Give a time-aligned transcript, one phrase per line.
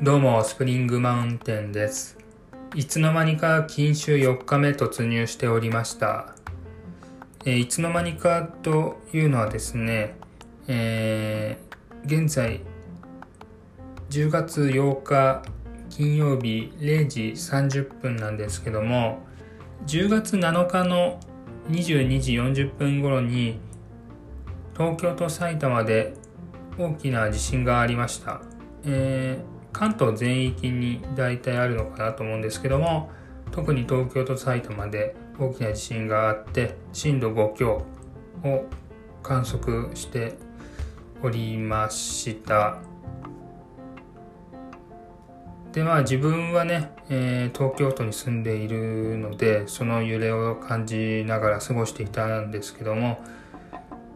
[0.00, 2.16] どうも、スプリングマウンテンです。
[2.76, 6.36] いつの間にか禁酒4日目突入しておりました。
[7.44, 10.14] えー、いつの間にかというのはですね、
[10.68, 12.60] えー、現在、
[14.10, 15.42] 10月8日
[15.90, 19.18] 金曜日0時30分なんですけども、
[19.88, 21.18] 10月7日の
[21.70, 23.58] 22時40分頃に
[24.74, 26.14] 東京と埼玉で
[26.78, 28.42] 大きな地震がありました。
[28.84, 33.10] えー関東全域に大体あるのかなと思うんですけども
[33.52, 37.84] 特に東京と埼玉で大きな地震があって震度5強
[38.42, 38.64] を
[39.22, 40.36] 観測して
[41.22, 42.78] おりました。
[45.72, 53.20] でまあ自分はね、えー、東京都に住んでいるのでその揺れを感じながら過ごしていたんですけども、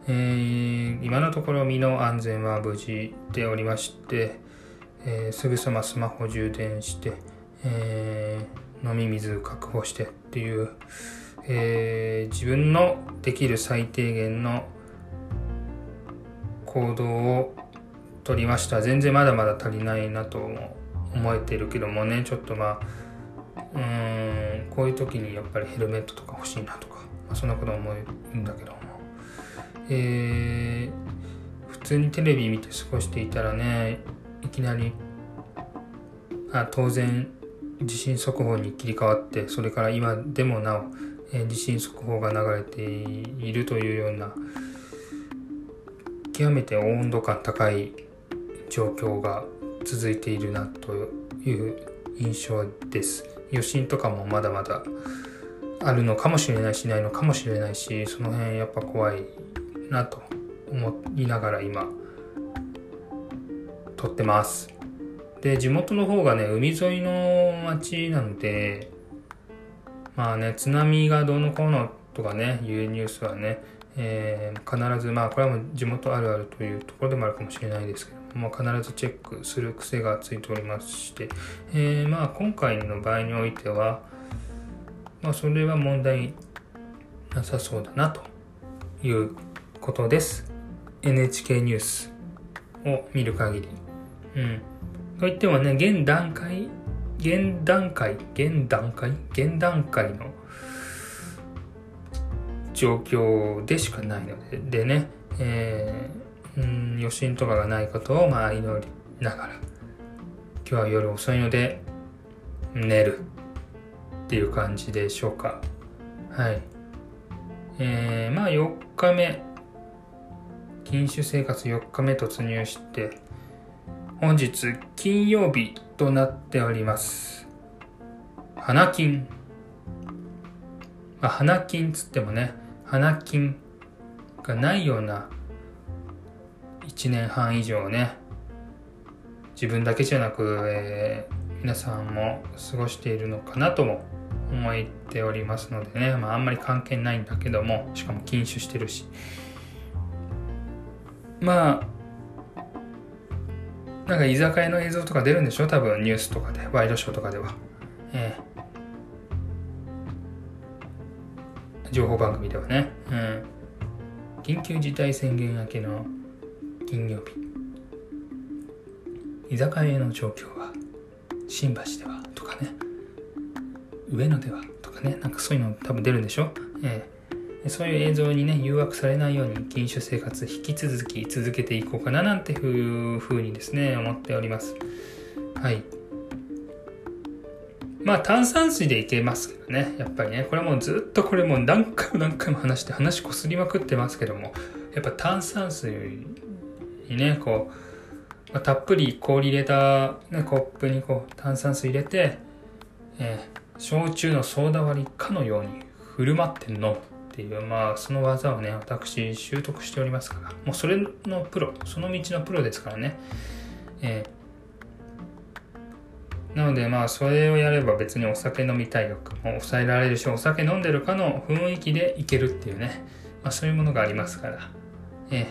[0.08, 4.40] えー、今のところ身の安全は無事でおりまして
[5.04, 7.14] えー、すぐさまスマホ充電して、
[7.64, 10.70] えー、飲み水確保してっていう、
[11.44, 14.64] えー、自分のできる最低限の
[16.66, 17.54] 行動を
[18.24, 18.80] 取りました。
[18.80, 20.38] 全然まだまだ足りないなと
[21.14, 22.22] 思えてるけどもね。
[22.24, 22.80] ちょっとま
[23.56, 28.78] あうーんこういう時にやっぱりヘルメットとか欲しいなとか、まあ、そんなこと思うんだけども。
[29.90, 33.98] えー、普通にテレビ見て過ごしていたらね
[34.52, 34.92] きなり
[36.52, 37.28] あ当然
[37.82, 40.84] 地震速報に切り替わってそれから今でもなお、
[41.32, 44.32] え、地震速報が流れているというような
[46.32, 47.92] 極めて温度感高い
[48.70, 49.44] 状況が
[49.84, 50.94] 続いているなと
[51.44, 51.76] いう
[52.18, 53.24] 印象です。
[53.50, 54.82] 余震とかもまだまだ
[55.84, 59.24] あるのかもしれないしないのかもしれないしその辺やっぱ怖い
[59.90, 60.22] なと
[60.70, 61.86] 思いながら今
[64.02, 64.68] 撮ってます。
[65.42, 68.90] で、地元の方がね、海沿いの町なので、
[70.16, 73.62] まあね、津波がどうのこうのとかね、いうニュースはね、
[73.96, 81.28] えー、必ず、まあこれはもう地元あるあるというところでもあるかもしれないですけども、必ずチェックする癖がついておりまして、
[81.72, 84.00] えー、まあ今回の場合においては、
[85.22, 86.34] まあそれは問題
[87.36, 88.20] なさそうだなと
[89.06, 89.36] いう
[89.80, 90.52] ことです。
[91.02, 92.12] NHK ニュース
[92.84, 93.91] を見る限り。
[94.36, 94.60] うん。
[95.18, 96.68] といってもね、現段階、
[97.18, 99.12] 現段階、現段階？
[99.30, 100.26] 現段階の
[102.74, 108.86] 状況でしかないので、でね、えー、うん、余震とかがないことをまあ祈り
[109.20, 109.54] ながら、
[110.68, 111.80] 今日は夜遅いので、
[112.74, 113.20] 寝る
[114.24, 115.60] っていう感じでしょうか。
[116.30, 116.60] はい。
[117.78, 119.42] えー、まあ4日目、
[120.84, 123.21] 禁酒生活4日目突入して、
[124.22, 127.48] 本日金曜日となっております。
[128.54, 129.26] 花金。
[131.20, 133.56] まあ、花金つってもね、花金
[134.44, 135.28] がないような
[136.86, 138.12] 1年半以上ね、
[139.56, 144.04] 自分だけじゃなく、えー、皆さんも過ごしているのかなとも
[144.52, 149.04] 思っておりますのでね、まあ、あんまり関係ないんだけども、しかも禁酒してるし。
[151.40, 151.91] まあ、
[154.12, 155.66] なんか居酒屋の映像とか出るんでしょ？
[155.66, 157.54] 多分ニュースとかで、ワイドショーとかでは。
[158.12, 162.90] えー、情報番組ではね。
[163.10, 163.42] うん。
[164.42, 166.04] 緊急事態宣言明けの
[166.86, 167.22] 金曜
[169.48, 169.54] 日。
[169.54, 170.70] 居酒屋の状況は、
[171.48, 172.70] 新橋ではとかね、
[174.10, 176.52] 上野ではとかね、なんかそういうの多分出るんでしょ？
[176.84, 177.21] えー
[177.68, 184.74] そういう映像にね、誘惑されないように禁酒生活引き続き続けていこうかななんていうふうにですね、思っております。
[185.54, 185.82] はい。
[188.04, 194.52] まあ炭酸水でいけますけどね、やっぱりね、これもうずっとこれもう何回も何回も話して話こすりまくってますけども、
[194.94, 195.92] やっぱ炭酸水
[197.08, 197.70] にね、こ
[198.54, 202.38] う、たっぷり氷入れた、ね、コップにこう炭酸水入れて、
[203.18, 205.68] えー、焼酎のソーダ割りかのように
[206.16, 206.96] 振る舞って飲む。
[207.32, 213.18] っていう、まあ、その技をね、私、習得しておりますから、もうそれのプロ、その道のプロですからね。
[214.02, 223.02] えー、なので、まあ、それをやれば別にお酒飲みたい欲も抑えられるし、お酒飲んでるかの雰囲気でいけるっていうね、
[223.42, 224.70] まあ、そういうものがありますから、
[225.30, 225.46] え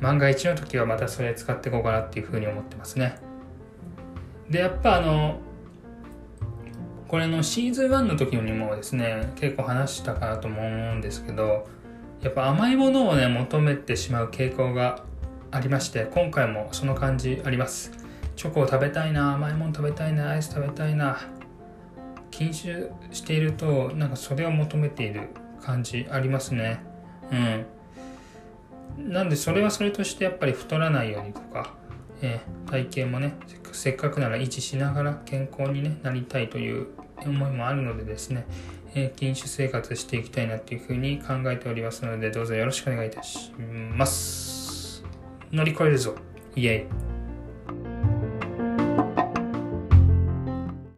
[0.00, 3.16] ー、万が一の時はまたそれ使っていこうかなっていうふうに思ってますね。
[4.50, 5.40] で、やっぱあの、
[7.12, 11.68] これのシーズン1の時にもですね結構話したかなと思うんですけど
[12.22, 15.04] やっぱ甘いものをね求めてしまう傾向が
[15.50, 17.92] ありまして今回もその感じあります。
[18.34, 21.18] チョコを食べたいな甘いもの食べたいなアイス食べたいな
[22.30, 25.28] 禁酒しているとなんかそれを求めている
[25.60, 26.80] 感じありますね。
[28.98, 29.12] うん。
[29.12, 31.74] なんでそれはそれとしてやっぱり太らないようにとか、
[32.22, 33.34] えー、体型もね
[33.72, 36.86] せっかくなら維持しながら健康に、ね、なりたいという
[37.20, 38.46] 思いもあるのでですね、
[38.94, 45.04] えー、禁酒生活していきたいなというふうに考えておりますのでどうぞよろしくお願いいたします。
[45.50, 46.14] 乗り越えるぞ。
[46.56, 47.11] イエイ。